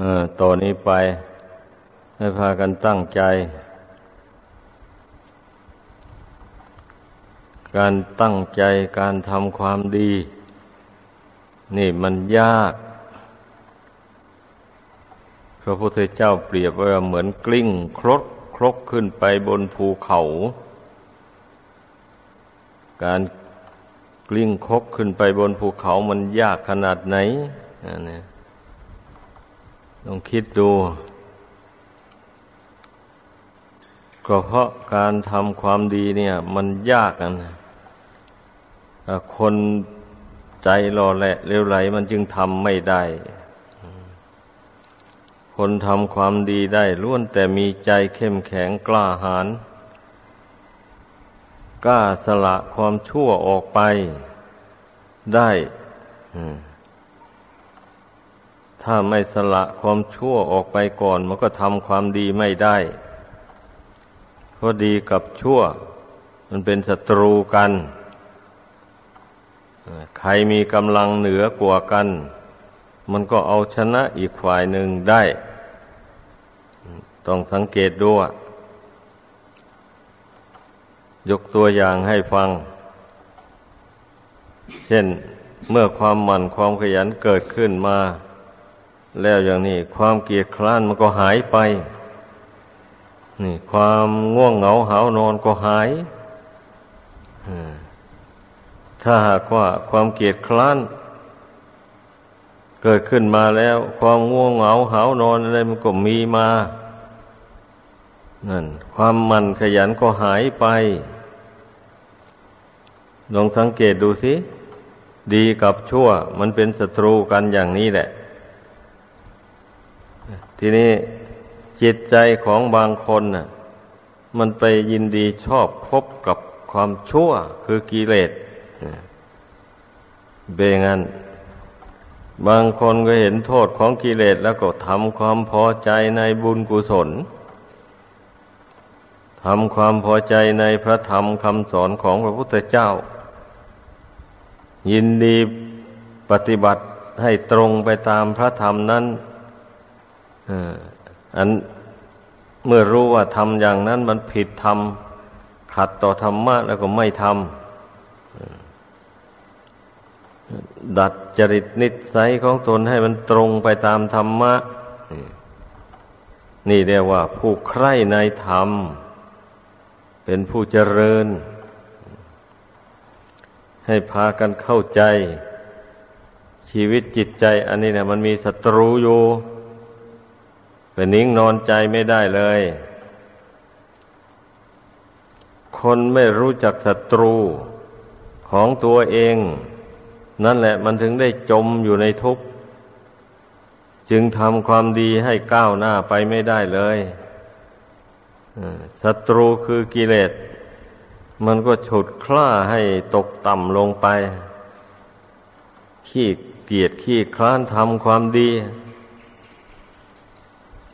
[0.00, 0.02] อ
[0.40, 0.90] ต่อนนี้ไป
[2.16, 3.22] ให้พากันตั้งใจ
[7.76, 8.62] การตั้งใจ
[8.98, 10.10] การทำความดี
[11.76, 12.72] นี่มันยาก
[15.62, 17.68] พระพุทธเจ้าเปรียบว่าเหมือนกลิ้ง
[17.98, 18.22] ครด
[18.56, 20.20] ครกขึ้นไปบนภูเขา
[23.04, 23.20] การ
[24.28, 27.16] กลิ้งครกขึ้นไปบนภูเขามันยากขนาดไหน
[28.08, 28.18] นี่
[30.06, 30.70] ลองคิดดู
[34.26, 37.54] ก็เพราะการทำความดีเนี่ย มันยากนะ
[39.36, 39.54] คน
[40.64, 43.02] ใจรอแหละเร็วไหล มันจึงทำไม่ได้
[45.56, 49.46] คนทำความดีได้ล้วนแต่มีใจเข้มแข็งกล้าหาญ
[51.84, 53.80] กล้าสละความชั่วออกไป
[55.34, 55.50] ได้
[58.90, 62.76] ถ้าไม่สละความชั่วออกไปก่อน มันก็ทำความดีไม่ได้
[64.54, 65.60] เพราะดีกับชั่ว
[66.50, 67.70] มันเป็นศัตรูกัน
[70.18, 72.06] ใครมีกำลังเหนือกว่ากัน
[73.12, 75.22] มันก็เอาชนะอีกฝ่ายหนึ่งได้
[77.26, 78.28] ต้องสังเกตด้วย
[81.30, 82.48] ยกตัวอย่างให้ฟัง
[84.86, 85.06] เช่น
[85.70, 87.98] เมื่อความหมั่นความขยันเกิดขึ้นมา
[89.22, 91.56] แล้วอย่างนี้ความเกียดคร้านมันก็หายไป
[93.42, 95.90] นี่ ความง่วงเหงาหานอนก็หาย
[99.02, 100.78] ถ้าหากว่าความเกียดคร้าน
[102.82, 106.48] เกิดขึ้นมาแล้ว ความง่วงเหงาหานอนอะไรมันก็มีมา
[108.48, 110.66] นั่น ความมันขยันก็หายไป
[113.34, 114.32] ลองสังเกตดูสิ
[115.34, 118.08] ดีกับชั่ว มันเป็นศัตรูกันอย่างนี้แหละ
[120.58, 120.90] ทีนี้
[121.82, 123.46] จิตใจของบางคนน่ะ
[124.38, 126.38] มันไปยินดีชอบพบกับ
[126.70, 127.30] ความชั่ว
[127.64, 128.30] คือกิเลส
[130.56, 131.00] เบงัน
[132.46, 137.08] บางคนก็เห็นโทษของกิเลสแล้วก็ทำความพอใจในบุญกุศล
[139.44, 142.88] ทำความพอใจในพระธรรมคำสอนของพระพุทธเจ้า
[144.92, 145.36] ยินดี
[146.30, 146.82] ปฏิบัติ
[147.22, 149.04] ให้ตรงไปตามพระธรรมนั้น
[151.36, 151.48] อัน
[152.66, 154.78] เมื่อรู้ว่าทำอย่างนั้นมันผิดธรรม
[155.74, 157.34] ขัดต่อธรรมะแล้วก็ไม่ทำ
[160.98, 164.54] ดัดจริตนิสัยของตนให้มันตรงไปตามธรรมะ
[166.68, 168.16] นี่เรียกว่า ผู้ใคร่ใน
[168.46, 168.70] ธรรม
[170.24, 171.26] เป็นผู้เจริญ
[173.86, 175.02] ให้พากันเข้าใจ
[176.70, 179.20] ชีวิตจิตใจ อันนี้เนี่ยมันมีศัตรูอยู่
[180.98, 182.60] เป็นนิ่งนอนใจไม่ได้เลย
[185.78, 187.34] คนไม่รู้จักศัตรู
[188.50, 189.36] ของตัวเอง
[190.44, 192.42] นั่นแหละมันถึงได้จมอยู่ในทุกข์
[194.10, 196.98] จึงทำความดีให้ก้าวหน้าไปไม่ได้เลย
[199.02, 200.30] ศัตรูคือกิเลส
[201.46, 202.80] มันก็ฉุดคล้าให้
[203.14, 204.06] ตกต่ำลงไป
[206.08, 206.28] ขี้
[206.66, 208.50] เกียจขี้คลานทำความดี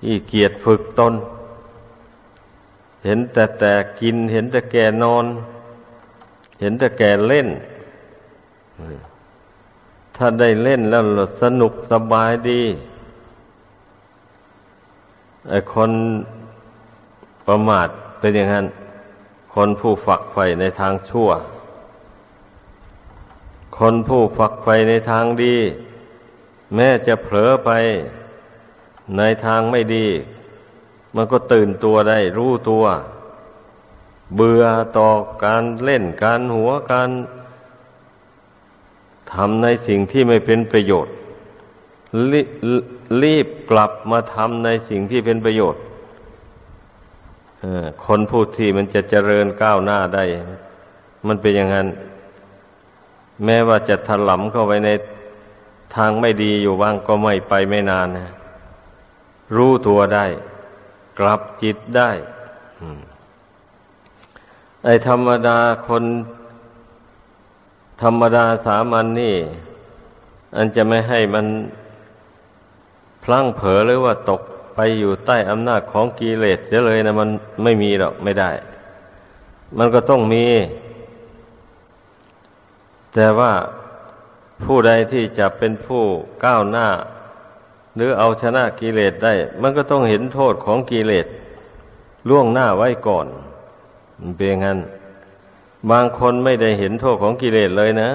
[0.06, 1.14] ขี้เกียจฝึกตน
[3.04, 5.24] เห็นแต่แต่กิน เห็นแต่แก่นอน
[6.60, 7.48] เห็นแต่แก่เล่น
[10.16, 11.02] ถ้าได้เล่นแล้ว
[11.42, 12.62] สนุกสบายดี
[15.48, 15.90] ไอคน
[17.46, 17.88] ประมาท
[18.18, 18.66] เป็นอย่างนั้น
[19.54, 21.28] คนผู้ฝักใฝ่ในทางชั่ว
[23.78, 25.56] คนผู้ฝักใฝ่ในทางดี
[26.74, 27.70] แม้จะเผลอไป
[29.16, 30.06] ในทางไม่ดี
[31.14, 32.84] มันก็ตื่นตัวได้ รู้ตัว
[34.34, 34.64] เบื่อ
[34.98, 35.08] ต่อ
[35.44, 37.10] การเล่นการหัวการ
[39.32, 41.14] ทำในสิ่งที่ไม่เป็นประโยชน์
[43.22, 45.82] รีบกลับมาทำในสิ่งที่เป็นประโยชน์
[48.04, 50.24] คนพูดที่มันจะเจริญก้าวหน้าได้
[51.26, 51.88] มันเป็นอย่างนั้น
[53.44, 54.90] แม้ว่าจะถลำเข้าไปใน
[55.96, 58.28] ทางไม่ดีอยู่บ้างก็ไม่ไปไม่นานนะ
[59.56, 60.26] รู้ตัวได้
[61.18, 62.10] กลับจิตได้
[64.84, 66.04] ไอ้ธรรมดาคน
[68.02, 69.36] ธรรมดาสามัญนนี่
[70.56, 71.46] อันจะไม่ให้มัน
[73.22, 74.40] พลั้งเผลอหรือว่าตก
[74.74, 77.30] ไปอยู่ใต้อำนาจของกิเลสเสียเลยนะมัน
[77.62, 78.50] ไม่มีหรอกไม่ได้
[79.78, 80.46] มันก็ต้องมี
[83.14, 83.52] แต่ว่า
[84.64, 86.02] ผู้ใดที่จะเป็นผู้
[86.44, 86.88] ก้าวหน้า
[87.94, 89.32] หรือเอาชนะกิเลสได้
[89.62, 91.26] มันก็ต้องเห็นโทษของกิเลส
[92.28, 93.26] ล่วงหน้าไว้ก่อน
[94.36, 94.78] เป็นงั้น
[95.90, 98.10] บางคนไม่ได้เห็นโทษของกิเลสเลยนะ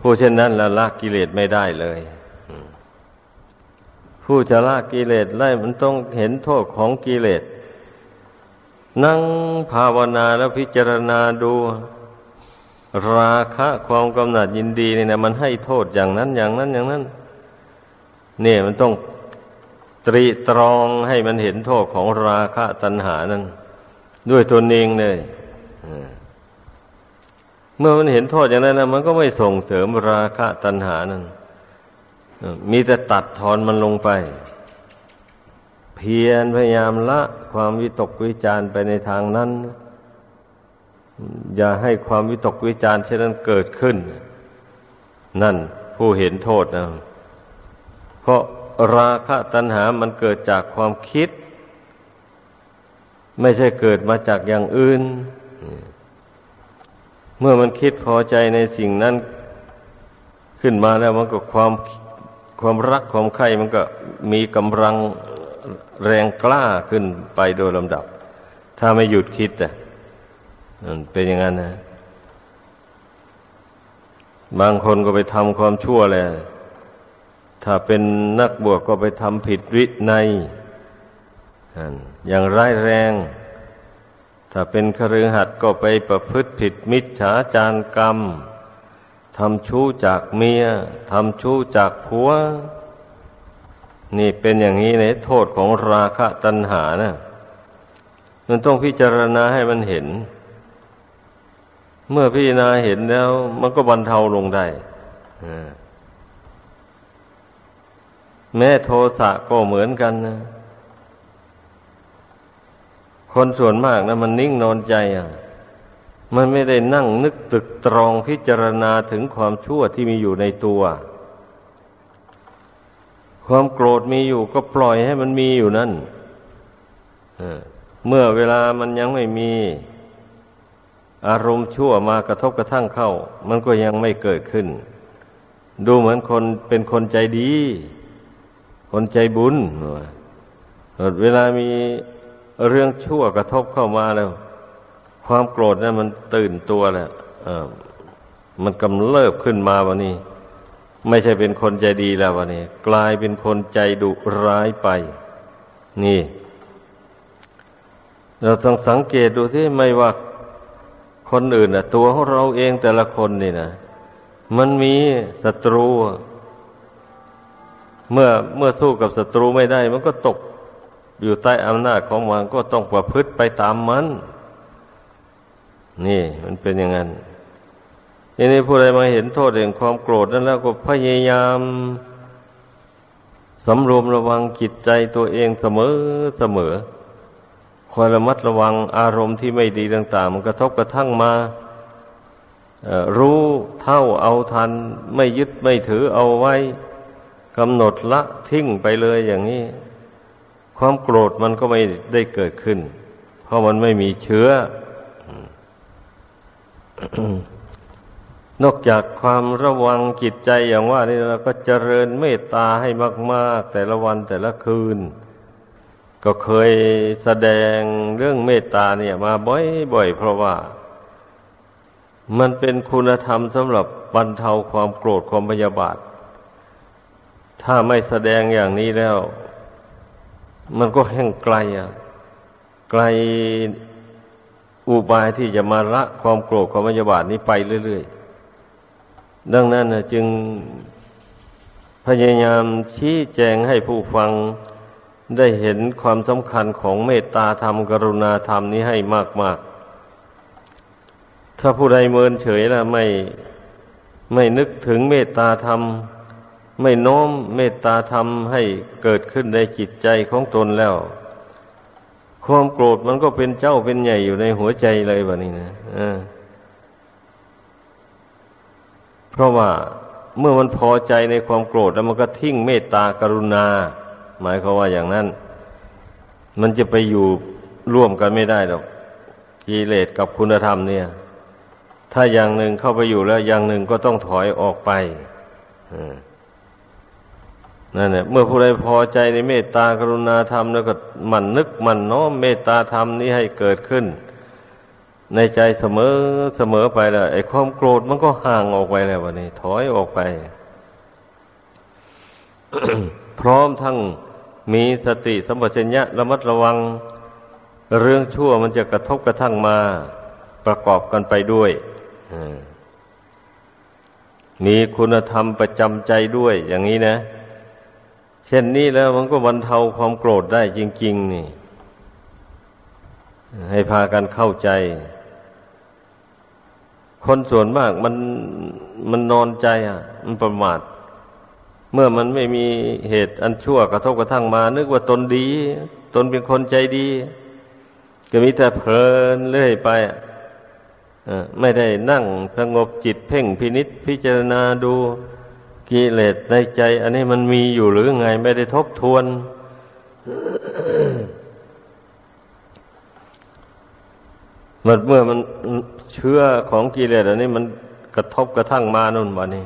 [0.00, 2.00] ผู้เช่นนั้นละละกิเลสไม่ได้เลย
[4.24, 7.42] ผู้จะละกิเลสได้มันต้องเห็นโทษของกิเลส
[9.04, 9.20] นั่ง
[9.72, 11.52] ภาวนาแล้วพิจารณาดู
[13.14, 17.02] ราคะความกำหนัดยินดีนี่นะมันให้โทษอย่างนั้นอย่างนั้นอย่างนั้น
[18.42, 18.92] เนี่ยมันต้อง
[20.06, 23.44] ตรีตรองให้มันเห็นโทษของราคะตัณหานั้น
[24.30, 25.18] ด้วยตนเองเลย
[27.78, 31.22] เมื่อมันเห็นโทษอย่างนั้นนะมันก็ไม่ส่งเสริมราคะตัณหานั้น
[32.70, 34.08] มีแต่ตัดทอนมันลงไป
[35.96, 37.20] เพียรพยายามละ
[37.52, 39.50] ความวิตกวิจารไปในทางนั้น
[41.56, 43.96] อย่าให้ความวิตกวิจารเช่นนั้นเกิดขึ้น
[45.42, 45.56] นั่น
[45.96, 46.84] ผู้เห็นโทษนะ
[48.22, 48.42] เพราะ
[48.96, 51.28] ราคะตัณหามันเกิดจากความคิด
[53.40, 55.02] ไม่ใช่เกิดมาจากอย่างอื่น
[57.40, 59.14] เมื่อมันคิดพอใจในสิ่งนั้น
[60.60, 61.72] ขึ้นมาแล้วมันก็ความ
[62.60, 63.82] ความรักความใคร่มันก็
[64.32, 64.96] มีกำลัง
[66.04, 67.04] แรงกล้าขึ้น
[67.36, 68.04] ไปโดยลำดับ
[68.78, 69.72] ถ้าไม่หยุดคิดอะ
[71.12, 71.72] เป็นอย่างนั้นนะ
[74.60, 76.24] บางคนก็ไปทำความชั่วเลย
[77.64, 78.02] ถ้าเป็น
[78.40, 80.28] นักบวชก็ไปทำผิดวินัย
[82.28, 83.12] อย่างร้ายแรง
[84.52, 88.18] ถ้าเป็นคฤหัสถ์ก็ไปประพฤติผิดมิจฉาจารกรรม
[89.38, 90.64] ทำชู้จากเมีย
[91.10, 92.30] ทำชู้จากผัว
[94.18, 97.14] นี่เป็นอย่างนี้ในโทษของราคะตัณหานะ
[98.48, 100.06] มันต้องพิจารณาให้มันเห็น
[102.10, 103.28] เมื่อพิจารณาเห็นแล้ว
[103.60, 104.66] มันก็บรรเทาลงได้
[105.44, 105.68] อ่า
[108.56, 110.36] แม้โทสะก็เหมือนกันนะ
[113.32, 115.28] คนส่วนมากนะมันนิ่งนอนใจอะ
[116.34, 120.82] มันไม่ได้นั่งนึกตึกตรองพิจารณาถึงความชั่วที่มีอยู่ในตัว
[123.46, 125.90] ความโกรธมีอยู่ก็ปล่อยให้มันมีอยู่นั่น
[128.06, 129.52] เมื่อเวลามันยังไม่มี
[131.28, 133.10] อารมณ์ชั่วมากระทบกระทั่งเข้า
[133.48, 134.66] มันก็ยังไม่เกิดขึ้น
[135.86, 137.52] ดูเหมือนคนเป็นคนใจดี
[138.94, 139.56] คนใจบุญ
[141.20, 141.68] เวลามี
[142.68, 144.30] เรื่องชั่วกระทบเข้ามาแล้ว
[145.26, 147.10] ความโกรธนั้นมันตื่นตัวแหล้ว
[148.62, 150.14] มันกำเริบขึ้นมาวันนี้
[151.08, 154.10] ไม่ใช่เป็นคนใจดีแล้ววันนี้ กลายเป็นคนใจดุ
[154.42, 154.88] ร้ายไป
[156.04, 156.20] นี่
[158.42, 160.10] เราต้องสังเกตดูที่ไม่ว่า
[161.30, 163.68] คนอื่นอะตัวของเราเองแต่ละคนนี่นะ
[164.56, 164.94] มันมี
[165.42, 165.86] ศัตรู
[168.12, 170.38] เมื่อเมื่อสู้กับศัตรูไม่ได้ มันก็ตก
[171.22, 174.06] อยู่ใต้อำนาจของมันก็ต้องประพฤติไปตามมัน
[176.06, 177.08] นี่มันเป็นอย่างนั้น
[178.36, 181.60] ทีนี้ผู้ใดมาเห็นโทษแห่งความโกรธนั้นแล้วก็พยายาม
[183.66, 185.94] สำรวมระวังจิตใจตัวเองเสมอ
[186.38, 186.72] เสมอ
[187.92, 191.32] คอยระมัดระวังอารมณ์ที่ไม่ดีต่าง ๆ มันกระทบกระทั่งมา
[193.16, 193.40] รู้
[193.82, 194.70] เท่าเอาทัน
[195.14, 196.54] ไม่ยึดไม่ถือเอาไว้
[197.58, 199.64] กำหนดละทิ้งไปเลยอย่างนี้
[200.78, 201.80] ความโกรธมันก็ไม่
[202.12, 202.78] ได้เกิดขึ้น
[203.44, 204.48] เพราะมันไม่มีเชื้อ
[208.62, 212.88] นอกจากความระวังจิตใจอย่างว่านี่เราก็เจริญเมตตาให้
[213.32, 214.98] มาก ๆ แต่ละวันแต่ละคืน
[216.24, 216.70] ก็เคย
[217.24, 217.78] แสดง
[218.16, 220.54] เรื่องเมตตาเนี่ย มาบ่อย ๆ เพราะว่า
[222.38, 225.96] มันเป็นคุณธรรมสำหรับบรรเทาความโกรธความพยาบาท
[227.62, 229.16] ถ้าไม่แสดงอย่างนี้แล้ว
[230.78, 231.90] มันก็แห่งไกลอะ
[232.90, 233.02] ไกล
[234.88, 237.52] อุบายที่จะมาละความโกรธความมยาบาทนี้ไป
[237.84, 240.26] เรื่อยๆ ดังนั้นจึง
[242.06, 242.64] พยายาม
[242.94, 244.30] ชี้แจงให้ผู้ฟัง
[245.36, 248.96] ได้เห็นความสำคัญของเมตตาธรรมกรุณาธรรมนี้ให้
[249.42, 253.04] มาก ๆ ถ้าผู้ใดเมินเฉยแล้วไม่
[254.34, 255.80] ไม่นึกถึงเมตตาธรรม
[256.80, 258.62] ไม่โน้มเมตตาธรรมให้
[259.02, 260.94] เกิดขึ้นในจิตใจของตนแล้ว
[262.46, 265.70] ความโกรธมันก็เป็นเจ้าเป็นใหญ่อยู่ในหัวใจเลยแบบนี้นะ
[269.30, 269.70] เพราะว่า
[270.38, 273.66] เมื่อมันพอใจในความโกรธแล้วมันก็ทิ้งเมตตากรุณา
[274.40, 275.26] หมายควาว่าอย่างนั้น
[276.60, 277.26] มันจะไปอยู่
[277.94, 278.82] ร่วมกันไม่ได้หรอก
[279.66, 281.06] กิเลสกับคุณธรรมเนี่ย
[282.12, 284.90] ถ้าอย่างหนึ่งเข้าไปอยู่แล้วอย่างหนึ่งก็ต้องถอยออกไป
[285.92, 285.94] อ
[287.96, 290.94] นั่นแหละเมื่อผู้ใดพอใจในเมตตากรุณาธรรมแล้วก็
[291.32, 294.04] มันนึกมันน้อมเมตตาธรรมนี้ให้เกิดขึ้น
[295.34, 296.14] ในใจเสมอ
[296.56, 300.20] เสมอไปแล้วไอ้ความโกรธมันก็ห่างออกไปแล้ววันนี้ ถอยออกไป
[303.40, 303.96] พร้อมทั้ง
[304.72, 306.76] มีสติสัมปชัญญะระมัดระวัง
[308.00, 309.78] เรื่องชั่วมันจะกระทบกระทั่งมา
[310.66, 311.70] ประกอบกันไปด้วย
[314.64, 317.16] มีคุณธรรมประจำใจด้วยอย่างนี้นะ
[318.46, 321.46] เช่นนี้แล้วมันก็บรรเทาความโกรธได้จริง ๆ นี่
[323.70, 324.68] ให้พากันเข้าใจ
[327.24, 328.14] คนส่วนมากมัน
[329.10, 330.80] มันนอนใจอะ มันประมาท
[331.92, 332.66] เมื่อมันไม่มี
[333.10, 335.46] เหตุอันชั่วกระทบกระทั่งมา นึกว่าตนดี
[336.14, 337.08] ตนเป็นคนใจดี
[338.30, 339.02] ก็มีแต่เพลิ
[339.36, 339.88] นเรื่อยไป
[341.60, 342.24] ไม่ได้นั่ง
[342.56, 344.94] สงบจิตเพ่งพินิษพิจารณาดู
[345.92, 349.24] กิเลสในใจ อันนี้มันมีอยู่หรือไงไม่ได้ทบทวน
[354.86, 355.38] มันเมื่อมัน
[356.14, 357.64] เชื้อของกิเลสอันนี้มัน
[358.16, 359.64] กระทบกระทั่งมานุ่นวันนี้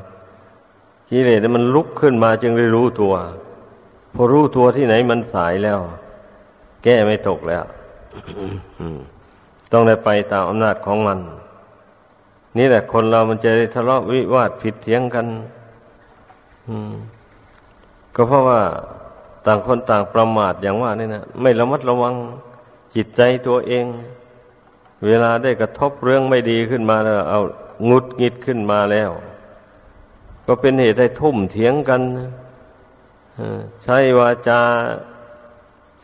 [1.10, 3.14] กิเลสมันลุกขึ้นมาจึงได้รู้ตัว
[4.14, 5.78] พอรู้ตัวที่ไหนมันสายแล้ว
[6.82, 7.64] แก้ไม่ตกแล้ว
[9.72, 11.18] ต้องได้ไปตามอำนาจของมัน
[12.58, 15.26] นี่แหละคนเรามันจะได้ทะเลาะวิวาทผิดเถียงกัน
[18.14, 18.60] ก็เพราะว่า
[19.46, 22.14] ต่างคนต่างประมาทอย่างว่านี่นะไม่ระมัดระวัง
[22.94, 23.86] จิตใจตัวเอง
[25.06, 27.40] เวลาได้กระทบเรื่องไม่ดีขึ้นมาแล้ว เอา
[27.90, 29.10] งุดงิดขึ้นมาแล้ว
[30.46, 32.02] ก็เป็นเหตุให้ทุ่มเถียงกัน
[33.84, 34.60] ใช้วาจา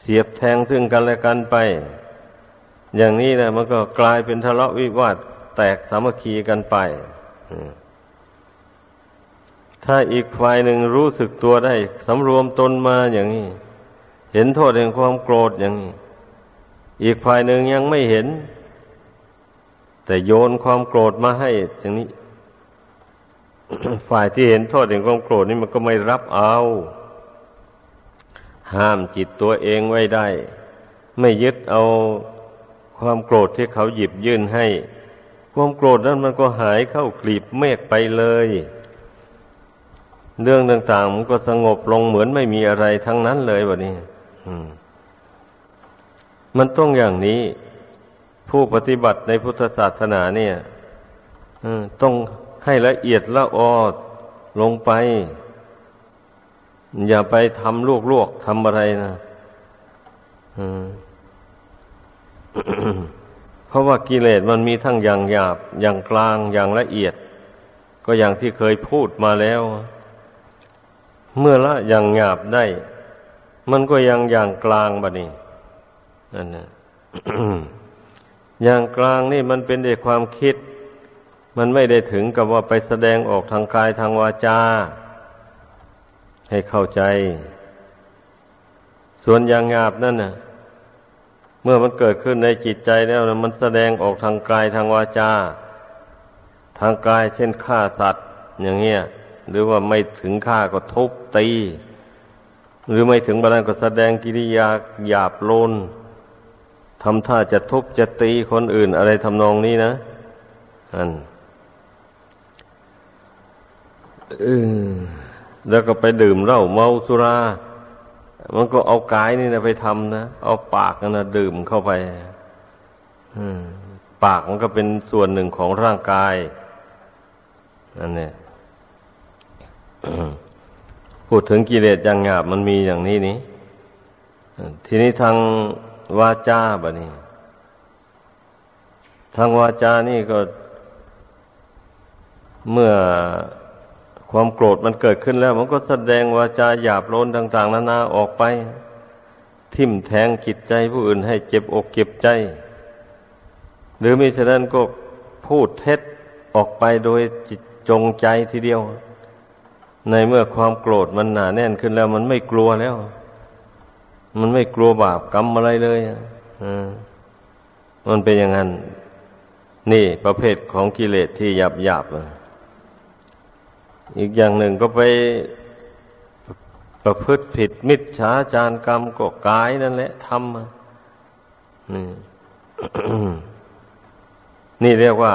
[0.00, 1.56] เสียบแทงซึ่งกันและกันไป
[2.96, 5.16] อย่างนี้นะมันก็กลายเป็นทะเลาะวิวาท
[5.56, 6.76] แตกสามัคคีกันไป
[9.84, 11.74] ถ้าอีกฝ่ายหนึ่งรู้สึกตัวได้
[12.06, 13.48] สำรวมตนมาอย่างนี้
[14.32, 15.92] เห็นโทษแห่งความโกรธอย่างนี้
[17.04, 18.26] อีกฝ่ายหนึ่งยังไม่เห็น
[20.06, 22.08] แต่โยนความโกรธมาให้อย่างนี้
[24.08, 26.56] ฝ่ายที่เห็นโทษแห่งความโกรธนี่มันก็ไม่รับเอา
[28.74, 30.26] ห้ามจิตตัวเองไว้ได้
[31.20, 31.82] ไม่ยึดเอา
[32.98, 34.66] ความโกรธที่เขาหยิบยื่นให้
[35.54, 38.48] ความโกรธนั้นมันก็หายเข้ากลีบเมฆไปเลย
[40.42, 43.94] เรื่องต่างๆมันก็สงบลงเหมือนไม่มีอะไรทั้งนั้นเลยวันนี้
[46.56, 47.40] มันต้องอย่างนี้
[48.50, 50.54] ผู้ปฏิบัติในพุทธศาสนาเนี่ย
[52.02, 52.14] ต้อง
[52.64, 53.94] ให้ละเอียดละออด
[54.60, 54.90] ลงไป
[57.08, 59.12] อย่าไปทำลวกๆทำอะไรนะ
[63.68, 67.14] เพราะว่ากิเลสมันมีทั้งอย่างหยาบ อย่างกลางอย่างละเอียด
[68.06, 69.62] ก็อย่างที่เคยพูดมาแล้ว
[71.40, 72.64] เมื่อละอย่างหยาบได้
[73.70, 75.30] มันก็ยังอย่างกลางบะนี่
[76.34, 76.66] นั่นนะ
[78.64, 80.54] อย่างกลางนี่มันเป็นแต่ความคิด
[81.58, 84.58] มันไม่ได้ถึงกับว่าไปแสดงออกทางกายทางวาจา
[86.50, 87.02] ให้เข้าใจ
[89.24, 90.32] ส่วนอย่างหยาบนั่นน่ะ
[91.62, 95.30] เมื่อมันเกิดขึ้นในจิตใจแล้วมันแสดงออกทางกายทางวาจา
[96.80, 98.24] ทางกายเช่นฆ่าสัตว์
[98.62, 99.00] อย่างเงี้ย
[99.50, 101.48] หรือว่าไม่ถึงฆ่าก็ทุบตี
[102.90, 104.68] หรือไม่ถึงบานก็แสดงกิริยา
[105.08, 105.72] หยาบโลน
[107.02, 109.92] ทำท่าจะทุบจะตีคนอื่นอะไรทำนองนี้นะ
[110.94, 111.10] อัน
[115.70, 117.36] แล้วก็ไปดื่มเหล้าเมาสุรา
[118.56, 121.90] มันก็เอากายนี่นะไปทำนะ เอาปากนั่นนะดื่มเข้าไป
[124.24, 126.34] ปากมันก็เป็นส่วนหนึ่งของร่างกาย
[127.98, 128.32] นั่นเนี่ย
[131.28, 133.36] พูดถึงกิเลสอย่างหยาบมันมีอย่างนี้นี้
[134.86, 135.36] ทีนี้ทาง
[136.18, 137.08] วาจาบะนี่
[139.36, 140.38] ทางวาจานี่ก็
[142.72, 142.92] เมื่อ
[144.30, 148.42] ความโกรธมันเกิดขึ้นแล้ว มันก็แสดงวาจาหยาบโลนต่าง ๆ นานาออกไป
[149.74, 152.28] ทิ่มแทงจิตใจผู้อื่นให้เจ็บอกเจ็บใจ
[154.00, 154.80] หรือมิฉะนั้นก็
[155.46, 156.00] พูดเท็จ
[156.54, 158.80] ออกไปโดยจิตจงใจทีเดียว
[160.10, 162.96] ในเมื่อความโกรธมันหนาแน่นขึ้นแล้ว มันไม่กลัวแล้ว
[164.38, 166.88] มันไม่กลัวบาปกรรมอะไรเลยอ่า
[168.08, 168.68] มันเป็นอย่างนั้น
[169.92, 172.04] นี่ประเภทของกิเลสที่หยาบหยาบ
[174.18, 175.00] อีกอย่างหนึ่งก็ไป
[177.04, 182.06] ประพฤติผิดมิจฉาจารกรรมก็กายนั่นแหละทำนี่
[184.82, 185.34] นี่เรียกว่า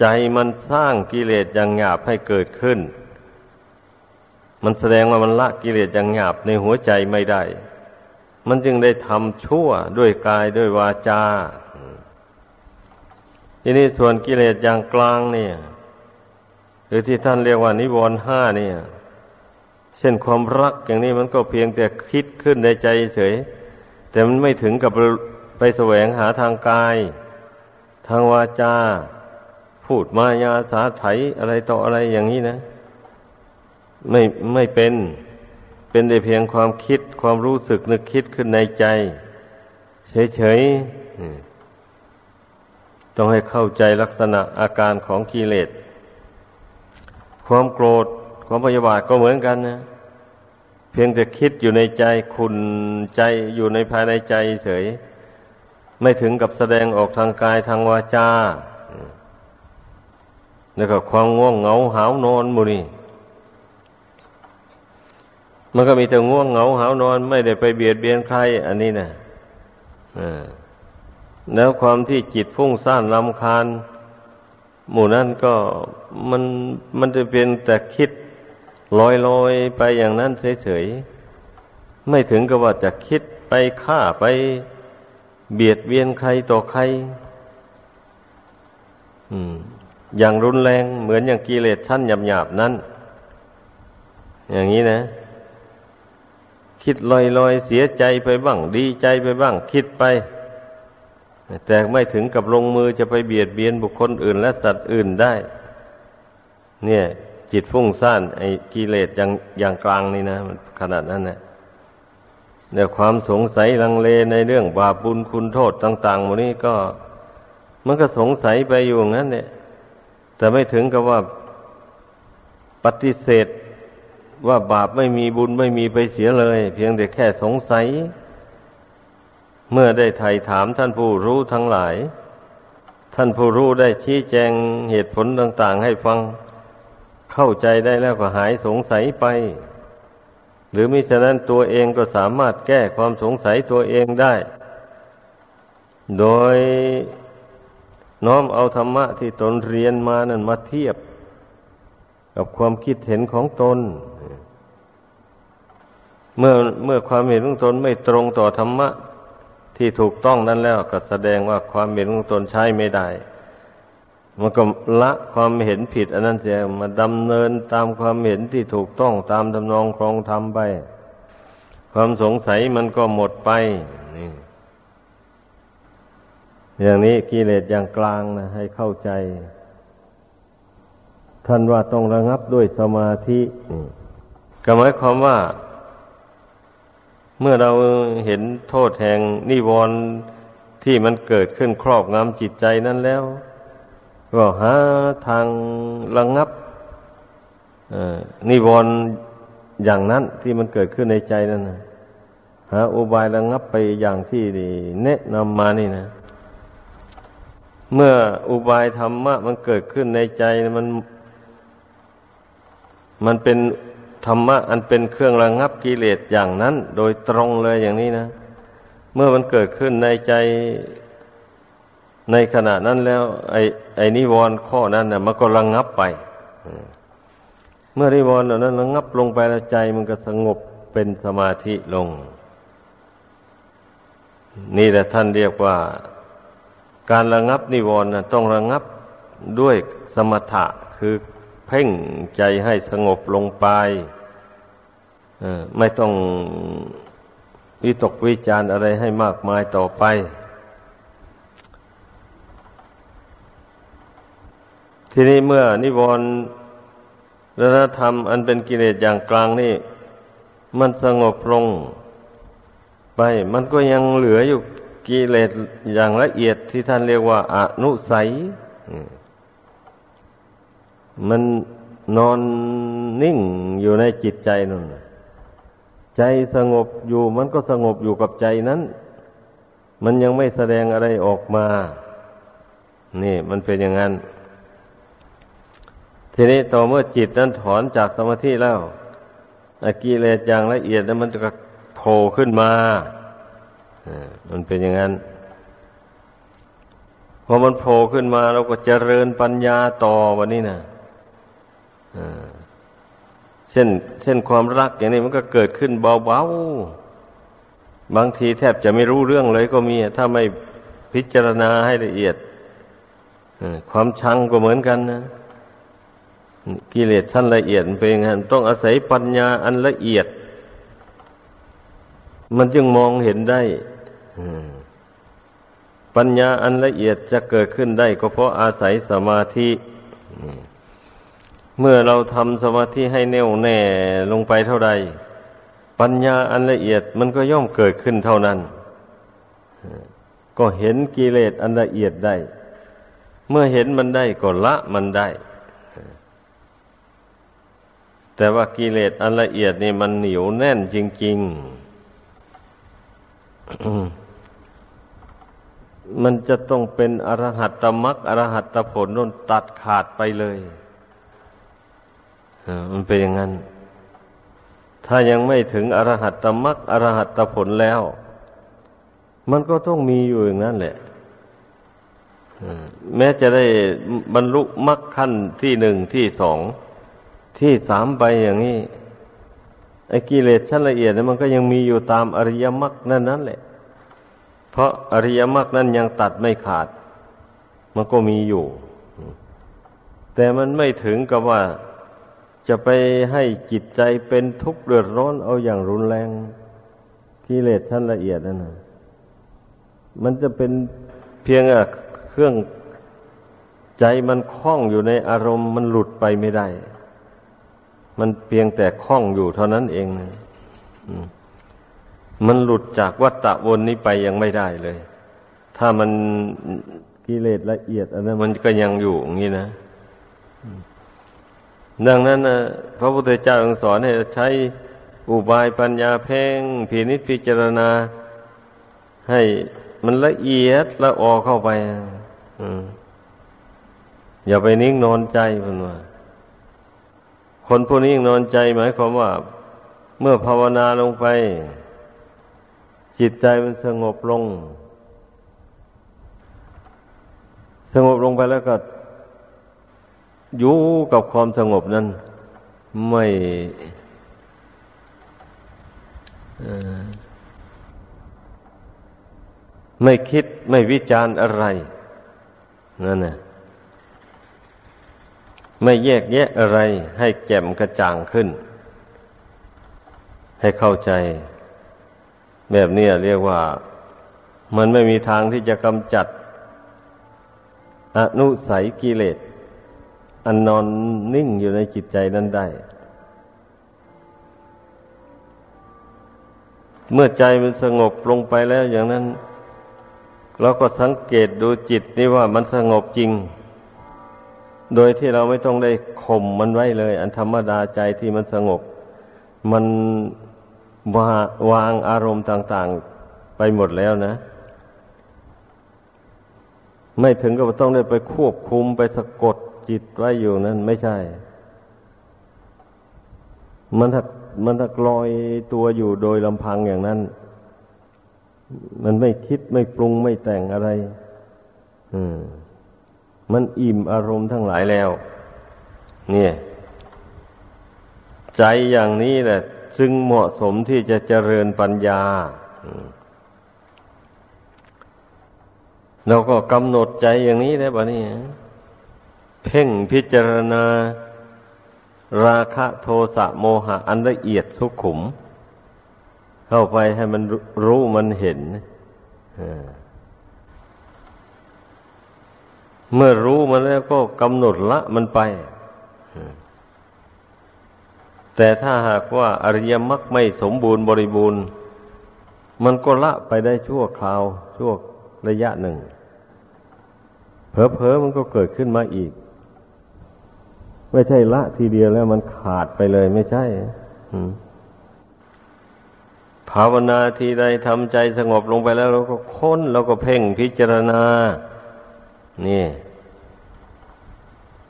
[0.00, 0.04] ใจ
[0.36, 2.78] มันสร้างกิเลสอย่างหยาบให้เกิดขึ้น
[4.64, 7.42] มันแสดงว่ามันละกิเลสอย่างหยาบในหัวใจไม่ได้
[8.48, 11.22] มันจึงได้ทำชั่วด้วยกายด้วยวาจา
[13.62, 15.54] ทีนี้ส่วนกิเลสอย่างกลางเนี่ย
[16.88, 18.76] หรือที่ท่านเรียกว่านิวรณ์ห้าเนี่ย
[19.98, 23.34] เช่นความรักอย่างนี้มันก็เพียงแต่คิดขึ้นในใจเฉย
[24.10, 24.92] แต่มันไม่ถึงกับ
[25.58, 26.96] ไปแสวงหาทางกาย
[28.08, 28.74] ทางวาจา
[29.86, 31.04] พูดมายาสาไถ
[31.38, 32.58] อะไรต่ออะไรอย่างนี้นะ
[34.10, 34.20] ไม่
[34.54, 34.94] ไม่เป็น
[35.90, 38.84] เป็นแต่เพียงความคิดความรู้สึกนึกคิดขึ้นในใจ
[40.36, 45.68] เฉยๆต้องให้เข้าใจลักษณะอาการของกิเลส
[47.46, 48.06] ความโกรธ
[48.46, 49.78] ความพยาบาทก็เหมือนกันนะ
[50.92, 52.56] เพียงแต่คิดอยู่ในใจขุน
[53.16, 53.22] ใจ
[53.56, 54.84] อยู่ในภายในใจเฉย
[56.00, 58.28] ไม่ถึงกับแสดงออกทางกายทางวาจา
[60.76, 62.82] แล้วก็ความง่วงเหงาหาวนอนมูนี่
[65.74, 69.08] มันก็มีแต่ง่วงเหงาหานอน ไม่ได้ไปเบียดเบียนใคร อันนี้นะ
[71.54, 73.66] แล้วความที่จิตฟุ้งซ่านลำคาญ
[74.92, 75.54] หมู่นั้นก็
[76.30, 76.42] มัน
[76.98, 78.10] มันจะเป็นแต่คิด
[78.98, 80.32] ลอยลอยไปอย่างนั้น
[80.62, 84.24] เฉยๆ ไม่ถึงกับว่าจะคิดไปฆ่าไป
[85.54, 86.80] เบียดเบียนใครต่อใคร
[90.18, 92.72] อย่างรุนแรงเหมือนอย่างกิเลสชั้นหยาบๆนั้น
[94.52, 94.98] อย่างนี้นะ
[96.82, 100.04] คิดลอยลอยเสียใจไปบ้าง ดีใจไปบ้าง คิดไป
[101.66, 105.32] แต่ไม่ถึงกับลงมือจะไปเบียดเบียนบุคคลอื่น และสัตว์อื่นได้
[106.86, 107.04] เนี่ย
[107.52, 111.38] จิตฟุ้งซ่านไอ้กิเลสอย่างอย่างกลางนี่นะมันขนาดนั้นนะ
[112.74, 116.74] เดี๋ยความสงสัยลังเลในเรื่องบาปบุญคุณโทษต่างๆหมดนี้ก็
[117.86, 119.46] มันก็สงสัยไปอยู่งั้นเนี่ย
[120.36, 121.18] แต่ไม่ถึงกับว่า
[122.84, 123.46] ปฏิเสธ
[124.46, 127.86] ว่าบาปไม่มีบุญไม่มีไปเสียเลย เพียงแต่แค่สงสัย
[129.72, 131.94] เมื่อได้ไถ่ถามท่านผู้รู้ทั้งหลาย
[133.14, 134.50] ท่านผู้รู้ได้ชี้แจง
[134.90, 136.18] เหตุผลต่าง ๆ ให้ฟัง
[137.32, 139.26] เข้าใจได้แล้วก็หายสงสัยไป
[140.72, 144.34] หรือมิฉะนั้นตัวเองก็สามารถแก้ความสงสัยตัวเองได้
[146.18, 146.56] โดย
[148.26, 150.96] น้อมเอาธรรมะที่ตนเรียนมานั้นมาเทียบ
[152.34, 153.78] กับความคิดเห็นของตน
[156.38, 158.88] เมื่อเมื่อความเห็นของตนไม่ตรงต่อธรรมะ
[159.76, 163.08] ที่ถูกต้องนั้นแล้วก็แสดงว่าความเห็นของตนใช้ไม่ได้
[164.40, 164.62] มันก็
[165.02, 170.60] ละความเห็นผิด อันนั้นเสียมาดำเนินตามความเห็นที่ถูกต้องตามทำนองครองธรรมไป
[171.92, 173.50] ความสงสัยมันก็หมดไป
[174.16, 174.30] นี่
[176.82, 179.10] อย่างนี้กิเลสอย่างกลางนะให้เข้าใจ
[181.46, 183.40] ท่านว่าต้องระงับด้วยสมาธิ
[184.64, 185.36] ก็หมายความว่า
[187.40, 187.70] เมื่อเรา
[188.26, 189.20] เห็นโทษแห่ง
[189.50, 189.98] นิวรณ์
[190.84, 193.22] ที่มันเกิดขึ้นครอบงำจิตใจนั้นแล้ว
[194.34, 194.74] ก็หา
[195.26, 195.46] ทาง
[196.16, 196.48] ระงงับ
[198.50, 198.92] นิวรณ์
[199.84, 201.80] อย่างนั้นที่มันเกิดขึ้นในใจนั่นนะ
[202.72, 204.42] หาอุบายระงงับไปอย่างที่
[205.04, 206.04] แนะนำมานี่นะ
[207.94, 208.14] เมื่อ
[208.50, 210.44] อุบายธรรมะมันเกิดขึ้นในใจ
[210.76, 210.86] มัน
[213.26, 213.58] มันเป็น
[214.26, 218.26] ธรรมะอันเป็นเครื่องระงงับกิเลสอย่างนั้น โดยตรงเลยอย่างนี้นะ
[219.14, 220.32] เมื่อมันเกิดขึ้นในใจ
[222.32, 223.62] ในขณะนั้นแล้ว ไอ้
[223.96, 226.02] ไอ้นิวรณ์ข้อนั้นนะมันก็ระงงับไป
[227.94, 230.58] เมื่อนิวรณ์เหล่านั้นระงงับลงไปแล้วใจมันก็สงบ
[230.92, 232.08] เป็นสมาธิลง
[234.78, 235.76] นี่แหละท่านเรียกว่า
[237.10, 238.82] การระงงับนิวรณ์ต้องระงงับ
[239.60, 239.76] ด้วย
[240.14, 240.64] สมถะ
[240.98, 241.14] คือ
[241.68, 241.88] เพ่ง
[242.36, 243.66] ใจให้สงบลงไป
[245.78, 246.12] ไม่ต้อง
[247.84, 250.04] วิตกวิจารอะไรให้มากมายต่อไป
[255.12, 256.28] ทีนี้เมื่อนิวรณ์
[257.60, 259.74] รธรรมอันเป็นกิเลสอย่างกลางนี่
[260.78, 261.64] มันสงบลง
[263.16, 263.20] ไป
[263.52, 264.58] มันก็ยังเหลืออยู่
[265.08, 265.50] กิเลส
[265.94, 268.28] อย่างละเอียดที่ท่านเรียกว่าอนุสัย
[271.28, 271.42] มัน
[272.16, 272.40] นอน
[273.22, 273.38] นิ่ง
[273.80, 274.84] อยู่ในจิตใจนั่น
[276.16, 276.22] ใจ
[276.54, 278.80] สงบอยู่มันก็สงบอยู่กับใจนั้น
[280.04, 281.66] มันยังไม่แสดงอะไรออกมา
[283.22, 284.12] นี่มันเป็นอย่างนั้น
[286.34, 288.78] ทีนี้ต่อเมื่อจิตนั้นถอนจากสมาธิแล้ว
[289.84, 291.38] อกิเลสอย่างละเอียดนั้นมันจะ
[291.96, 292.70] โผล่ขึ้นมา
[294.50, 295.12] มันเป็นอย่างนั้น
[297.46, 300.78] พอมันโผล่ขึ้นมาเราก็เจริญปัญญาต่อวันนี้น่ะ
[303.70, 303.88] เช่น
[304.22, 310.42] เช่นความรักอย่างนี้มันก็เกิดขึ้นเบาๆ บางทีแทบจะไม่รู้เรื่องเลยก็มี ถ้าไม่
[311.12, 312.36] พิจารณาให้ละเอียด
[313.90, 315.20] ความชังก็เหมือนกันนะ
[316.92, 320.26] กิเลสชั้นละเอียดเป็นอย่างนั้นต้องอาศัยปัญญาอันละเอียด
[322.56, 323.60] มันจึงมองเห็นได้
[326.16, 329.68] ปัญญาอันละเอียดจะเกิดขึ้นได้ ก็เพราะอาศัยสมาธิ
[331.80, 333.78] เมื่อเราทำสมาธิให้แน่วแน่
[334.32, 334.90] ลงไปเท่าใด
[336.00, 338.58] ปัญญาอันละเอียดมันก็ย่อมเกิดขึ้นเท่านั้น
[340.58, 342.34] ก็เห็นกิเลสอันละเอียดได้
[343.50, 345.28] เมื่อเห็นมันได้ก็ละมันได้
[348.36, 351.48] แต่ว่ากิเลสอันละเอียดนี่มันเหนียวแน่นจริง ๆ
[356.22, 360.58] มันจะต้องเป็นอรหัตตมรักอรหัตตผลนนตัดขาดไปเลย
[362.92, 363.52] มันเป็นอย่างนั้น
[365.06, 368.00] ถ้ายังไม่ถึงอรหัตตมรักอรหัตตผลแล้ว
[369.50, 370.96] มันก็ต้องมีอยู่อย่างนั้นแหละ
[373.16, 373.64] แม้จะได้
[374.34, 376.58] บรรลุมรรคขั้นที่หนึ่งที่สอง
[377.58, 378.78] ที่สามไปอย่างนี้
[380.10, 383.60] ไอ้กิเลสชั้นละเอียดมันก็ยังมีอยู่ตามอริยมรรคนั่นนั่นแหละ
[384.70, 386.86] เพราะอริยมรรคนั้นยังตัดไม่ขาด
[387.94, 388.64] มันก็มีอยู่
[390.34, 391.60] แต่มันไม่ถึงกับว่า
[392.68, 392.88] จะไป
[393.32, 396.28] ให้จิตใจเป็นทุกข์เดือดร้อนเอาอย่างรุนแรง
[397.46, 398.74] กิเลสชั้นละเอียดนั่นนะ
[400.22, 400.70] มันจะเป็น
[401.44, 401.62] เพียง
[402.30, 402.54] เครื่อง
[404.00, 406.66] ใจมันคล้องอยู่ในอารมณ์มันหลุดไปไม่ได้
[408.18, 410.30] มันเพียงแต่คล้องอยู่เท่านั้นเองนะ
[412.46, 414.96] มันหลุดจากวัฏฏะวนนี้ไปยังไม่ได้เลย
[415.76, 416.10] ถ้ามัน
[417.26, 419.66] กิเลสละเอียดอันนั้นมันก็ยังอยู่อย่างนี้นะ
[422.06, 422.58] ดังนั้นนะ
[422.98, 424.48] พระพุทธเจ้าสอนให้ใช้
[425.30, 427.88] อุบายปัญญาเพ่งพินิจพิจารณา
[429.30, 429.42] ให้
[430.04, 431.70] มันละเอียดละออเข้าไป
[434.48, 435.96] อย่าไปนิ่งนอนใจเพื่อนว่า
[437.66, 439.30] คนผู้นิ่งนอนใจหมายความว่า
[440.20, 441.26] เมื่อภาวนาลงไป
[443.18, 444.42] จิตใจมันสงบลง
[447.92, 448.74] สงบลงไปแล้วก็
[450.58, 450.78] อยู่
[451.12, 452.06] กับความสงบนั้น
[453.10, 453.24] ไม่
[460.02, 461.64] ไม่คิดไม่วิจารณ์อะไร
[463.04, 463.36] นั่นนะ
[465.82, 466.78] ไม่แยกแยะอะไร
[467.18, 468.48] ให้แจ่มกระจ่างขึ้น
[470.60, 471.10] ให้เข้าใจ
[472.72, 473.60] แบบนี้เรียกว่า
[474.76, 476.26] มันไม่มีทางที่จะกำจัด
[478.16, 479.36] อนุสัยกิเลส
[480.48, 480.84] อันนอน
[481.34, 482.66] นิ่งอยู่ในจิตใจนั้นได้
[487.12, 489.24] เมื่อใจมันสงบลงไปแล้วอย่างนั้น
[490.60, 493.30] เราก็สังเกตดูจิตนี่ว่ามันสงบจริง
[494.94, 495.90] โดยที่เราไม่ต้องได้
[496.24, 498.80] ข่มมันไว้เลย อันธรรมดาใจที่มันสงบ
[499.72, 499.84] มัน
[501.16, 501.30] วา
[501.70, 502.88] วางอารมณ์ต่าง
[503.24, 504.34] ๆไปหมดแล้วนะ
[507.20, 509.56] ไม่ถึงก็ต้องได้ไปควบคุมไปสะกด
[509.88, 511.16] จิตไว้อยู่นั้น ไม่ใช่
[513.98, 514.22] มันถ้า
[514.64, 515.28] มันถ้ากลอย
[515.72, 517.18] ตัวอยู่โดยลำพังอย่างนั้น
[519.04, 520.88] มันไม่คิดไม่ปรุงไม่แต่งอะไร
[522.14, 522.38] อืม
[523.52, 525.10] มันอิ่มอารมณ์ทั้งหลายแล้ว
[526.32, 526.52] เนี่ย
[528.56, 529.60] ใจอย่างนี้แหละ
[529.98, 532.22] จึงเหมาะสมที่จะเจริญปัญญา
[536.28, 538.26] เราก็กำหนดใจอย่างนี้แล้วบะนี่ย
[539.68, 540.84] เพ่งพิจารณา
[542.44, 545.18] ราคะโทสะโมหะ อันละเอียดสุขุม
[546.68, 547.42] เข้าไปให้มัน
[547.84, 548.60] รู้มันเห็น
[553.14, 555.40] เมื่อรู้มันแล้วก็กำหนดละมันไป
[558.56, 561.62] แต่ถ้าหากว่าอริยมรรคไม่สมบูรณ์บริบูรณ์
[562.84, 564.42] มันก็ละไปได้ชั่วคราว
[564.76, 564.90] ชั่ว
[565.48, 565.96] ระยะหนึ่ง
[567.70, 569.32] เผลอๆมันก็เกิดขึ้นมาอีก
[571.12, 573.64] ไม่ใช่ละทีเดียวแล้วมันขาดไปเลยไม่ใช่
[576.70, 581.22] ภาวนาทีใดทำใจสงบลงไปแล้วเราก็ค้นเราก็เพ่งพิจารณา
[582.66, 582.84] นี่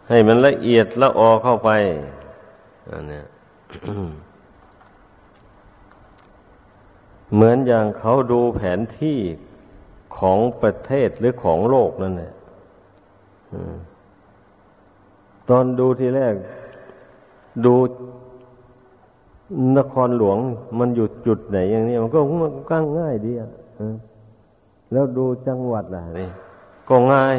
[0.08, 1.70] ให้มันละเอียดละออเข้าไป
[2.90, 3.22] อันนี้
[7.34, 9.18] เหมือนอย่างเขาดูแผนที่
[10.18, 12.32] ของประเทศหรือของโลกนั่นแหละ
[15.48, 16.34] ตอนดูทีแรก
[17.64, 17.74] ดู
[19.76, 20.38] นครหลวง
[20.78, 23.48] มันอยู่จุดไหนอย่างนี้มันก็มันก็ง่ายดีอะ
[24.92, 26.28] แล้วดูจังหวัดล่ะนี่
[26.88, 27.38] ก็ง่าย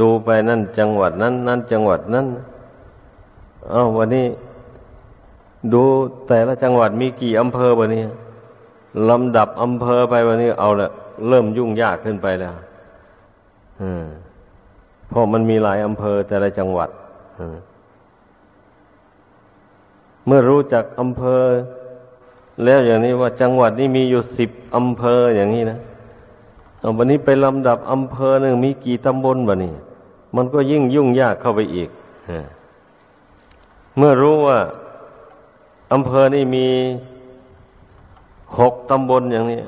[0.00, 2.26] ดูไปนั่นจังหวัดนั้น นั่นจังหวัดนั้น
[3.70, 4.26] เอาวันนี้
[5.72, 5.82] ดู
[6.28, 8.04] แต่ละจังหวัดมีกี่อำเภอวันนี้
[9.08, 10.88] ลำดับอำเภอไปวันนี้ เอาละ
[11.28, 12.54] เริ่มยุ่งยากขึ้นไปแล้ว
[15.10, 16.90] เพราะมันมีหลายอำเภอแต่ละจังหวัด
[20.26, 21.42] เมื่อรู้จักอำเภอ
[22.64, 25.78] แล้วอย่างนี้ว่าจังหวัดนี้มีอยู่สิบอำเภออย่างนี้นะ
[26.80, 29.74] เอาวันนี้ไปลำดับอำเภอหนึ่งมีกี่ตำบลบะนี่
[30.36, 31.90] มันก็ยิ่งยุ่งยากเข้าไปอีก
[33.96, 34.58] เมื่อรู้ว่า
[35.92, 36.66] อำเภอนี่มี
[38.58, 39.60] หกตำบลอย่างนี้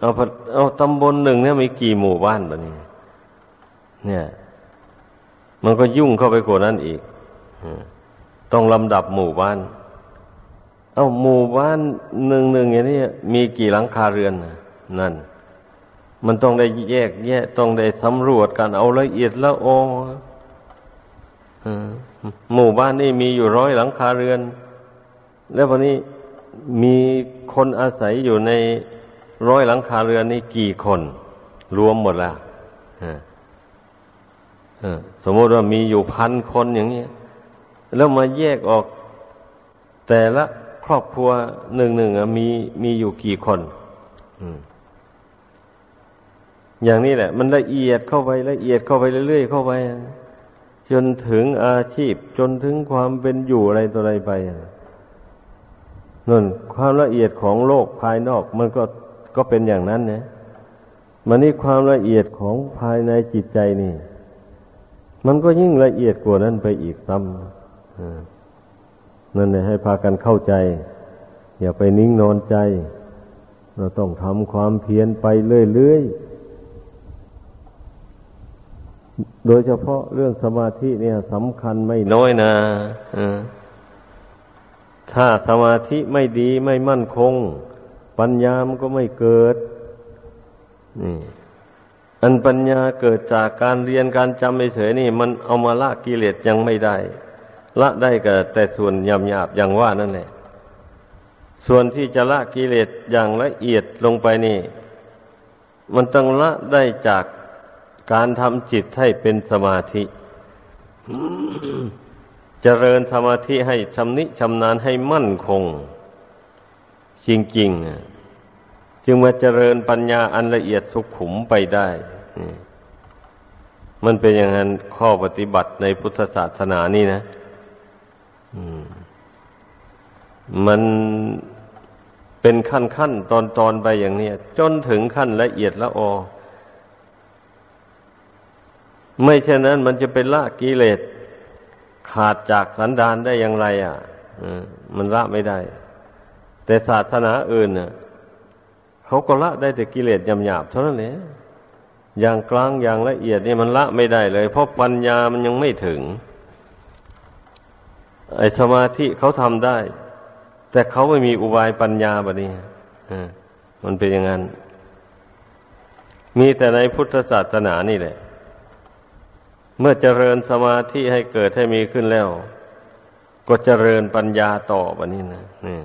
[0.00, 0.08] เอา
[0.54, 2.72] เอาตำบลหนึ่งเนี่ยมีกี่หมู่บ้านบะนี่
[4.06, 4.24] เนี่ย
[5.64, 7.00] มันก็ยุ่งเข้าไปกว่านั้นอีก
[8.52, 9.58] ต้องลำดับหมู่บ้าน
[10.94, 11.78] เอาหมู่บ้าน
[12.28, 12.98] หนึ่งหนึ่งอย่างนี้
[13.32, 14.32] มีกี่หลังคาเรือน
[15.00, 15.14] นั่น
[16.26, 19.78] มันต้องได้แยก แยะต้องได้สำรวจกันเอาละเอียดละออ
[22.54, 24.40] หมู่บ้านนี่มีอยู่ร้อยหลังคาเรือน
[25.54, 25.96] แล้ววันนี้
[26.82, 26.96] มี
[27.54, 28.52] คนอาศัยอยู่ใน
[29.48, 31.00] ร้อยหลังคาเรือนนี่กี่คน
[31.78, 32.32] รวมหมดละ
[35.24, 37.04] สมมติว่ามีอยู่พันคนอย่างนี้
[37.96, 38.84] แล้วมาแยกออก
[40.08, 40.44] แต่ละ
[40.84, 41.30] ครอบครัว
[41.76, 42.46] หนึ่งหนึ่งมี
[42.82, 43.60] มีอยู่กี่คน
[46.84, 49.72] อย่างนี้แหละ มันละเอียดเข้าไปละเอียดเข้าไปเรื่อยๆเข้าไป
[50.90, 54.30] จนถึงอาชีพ จนถึงความเป็นอยู่อะไรตัวอะไรไป
[56.28, 56.44] นั่น
[56.74, 58.82] ความละเอียดของโลกภายนอก มันก็
[59.36, 60.22] ก็เป็นอย่างนั้นนะ
[61.28, 63.92] มันนี่ความละเอียดของภายในจิตใจนี่
[65.26, 70.54] มันก็ยิ่งละเอียดกว่านั้นไปอีกซ้ำนั่นเลยให้พากันเข้าใจ
[71.60, 72.56] อย่าไปนิ่งนอนใจ
[73.76, 75.26] เราต้องทำความเพียรไป
[75.74, 76.24] เรื่อยๆ
[79.46, 82.52] โดยเฉพาะเรื่องสมาธิเนี่ยสำคัญไม่น้อยนะ
[85.12, 87.34] ถ้าสมาธิไม่ดีไม่มั่นคง
[88.18, 89.56] ปัญญามันก็ไม่เกิด
[91.02, 91.16] นี่
[92.24, 96.96] อันปัญญาเกิดจากการเรียนการจำเฉยนี่ มันเอามาละกิเลสยังไม่ได้
[97.80, 100.28] ละได้ก็แต่ส่วนหยาบๆอย่างว่านั่นแหละ
[101.66, 104.58] ส่วนที่จะละกิเลสอย่างละเอียดลงไปนี่
[105.94, 107.24] มันต้องละได้จาก
[108.12, 110.04] การทำจิตให้เป็นสมาธิ
[112.62, 115.62] เจริญสมาธิให้ชำนิชำนาญให้มั่นคง
[117.26, 121.88] จริงๆ จึงมาเจริญปัญญาอันละเอียดสุขุมไปได้
[124.04, 127.20] มันเป็นอย่างนั้นข้อปฏิบัติในพุทธศาสนานี่นะ
[130.66, 130.80] มัน
[132.40, 136.10] เป็นขั้นขั้นตอนตอนไปอย่างนี้จนถึงขั้นละเอียดละออ
[139.22, 140.98] ไม่เช่นนั้นมันจะเป็นละกิเลส
[142.10, 143.96] ขาดจากสันดานได้อย่างไร อะ
[144.96, 145.58] มันละไม่ได้
[146.66, 147.90] แต่ศาสนาอื่นเน่ะ
[149.06, 151.16] เขาก็ละได้แต่กิเลสหยาบๆเท่านั้นเอง
[152.20, 156.00] อย่างกลางอย่างละเอียดนี่มันละไม่ได้เลย เพราะปัญญามันยังไม่ถึง
[158.38, 159.78] ไอสมาธิเขาทำได้
[160.70, 162.50] แต่เขาไม่มีอุบายปัญญาแบบนี้
[163.84, 164.42] มันเป็นอย่างนั้น
[166.38, 168.16] มีแต่ในพุทธศาสนานี่แหละ
[169.80, 172.28] เมื่อเจริญสมาธิให้เกิดให้มีขึ้นแล้ว
[173.48, 175.80] ก็เจริญปัญญาต่อวันนี้นะนี่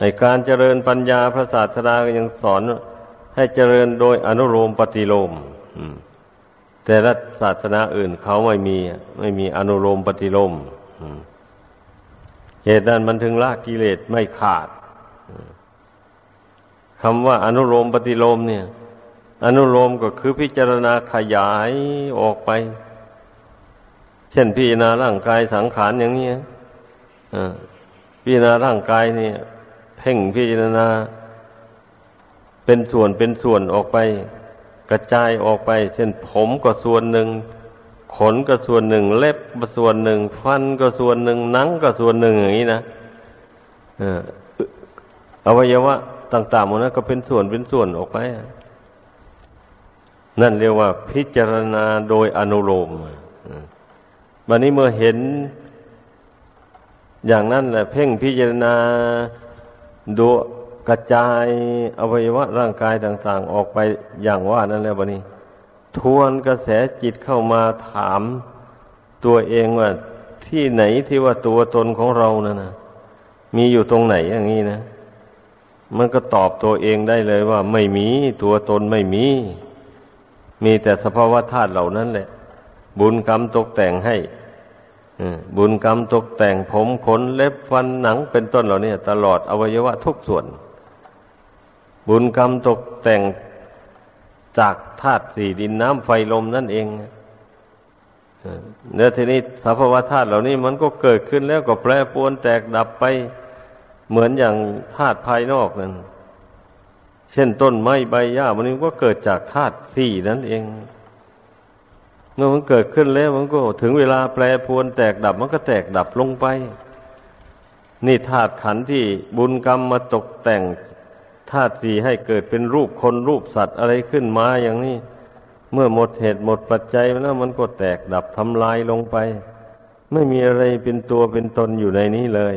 [0.00, 2.62] ในการเจริญปัญญาพระศาสดาก็ยังสอน
[3.34, 5.32] ให้เจริญโดยอนุโลมปฏิโลม
[6.84, 8.76] แต่ละศาสนาอื่นเขาไม่มี
[9.18, 10.52] ไม่มีอนุโลมปฏิโลม
[12.66, 14.68] เหตุนั้นมันถึงละกิเลสไม่ขาด
[17.00, 18.64] คำว่าอนุโลมปฏิโลมเนี่ย
[19.44, 21.70] อนุโลมก็คือพิจารณาขยาย
[22.20, 22.50] ออกไป
[24.32, 26.30] เช่นพิจารณาร่างกายสังขารอย่างนี้
[28.22, 29.36] พิจารณาร่างกายเนี่ย
[29.98, 30.86] เพ่งพิจารณา
[32.64, 33.98] เป็นส่วนเป็นส่วนออกไป
[34.90, 37.28] กระจายออกไป เช่นผมก็ส่วนหนึ่ง
[38.16, 42.80] ขนก็ส่วนหนึ่ง เล็บก็ส่วนหนึ่ง ฟันก็ส่วนหนึ่งหนังก็ส่วนหนึ่งอย่างนี้นะ
[45.46, 45.94] อวัยวะ
[46.32, 48.16] ต่างๆหมดนั้นก็เป็นส่วนเป็นส่วนออกไป
[50.40, 52.90] นั่นเรียกว่า พิจารณาโดยอนุโลม
[54.48, 55.18] วันนี้เมื่อเห็น
[57.28, 58.74] อย่างนั้นแหละเพ่งพิจารณา
[60.18, 60.28] ดู
[60.88, 61.46] กระจาย
[62.00, 63.78] อวัยวะร่างกายต่าง ๆ ออกไป
[64.22, 65.20] อย่างว่านั่นแล้ววันนี้
[65.98, 66.68] ทวนกระแส
[67.02, 68.22] จิตเข้ามาถาม
[69.24, 69.88] ตัวเองว่า
[70.46, 72.72] ที่ไหนที่ว่าตัวตนของเรานะ่ะนะ
[73.56, 74.80] มีอยู่ตรงไหนอย่างนี้นะ
[75.96, 78.08] มันก็ตอบตัวเองได้เลยว่า ไม่มี
[78.42, 79.26] ตัวตนไม่มี
[80.64, 82.28] มีแต่สภาวะธาตุเหล่านั้นแหละ
[83.00, 84.16] บุญกรรมตกแต่งให้
[85.56, 90.44] บุญกรรมตกแต่งผมขนเล็บฟันหนังเป็นต้นเหล่านี้ตลอดอวัยวะทุกส่วน
[92.08, 93.22] บุญกรรมตกแต่ง
[94.58, 96.86] จากธาตุสี่ดินน้ำไฟลมนั่นเอง
[98.94, 103.04] เนื้อทีนี้สภาวะธาตุเหล่านี้มันก็เกิดขึ้นแล้วก็แปรปรวนแตกดับไป
[104.10, 104.54] เหมือนอย่าง
[104.96, 105.92] ธาตุภายนอกนั่น
[107.32, 110.62] เช่นต้นไม้ใบหญ้ามันก็เกิดจากธาตุสี่นั่นเอง
[112.34, 116.46] เมื่อมันเกิดขึ้นแล้วมันก็ถึงเวลาแปรปรวนแตกดับมันก็แตกดับลงไป
[118.06, 119.04] นี่ธาตุขันธ์ที่
[119.36, 120.62] บุญกรรมมาตกแต่ง
[121.50, 124.96] ธาตุสี่ให้เกิดเป็นรูปคนรูปสัตว์อะไรขึ้นมาอย่างนี้
[125.72, 129.16] เมื่อหมดเหตุหมดปัจจัยแล้วมันก็แตกดับทำลายลงไป
[130.12, 132.56] ไม่มีอะไรเป็นตัวเป็นตนอยู่ในนี้เลย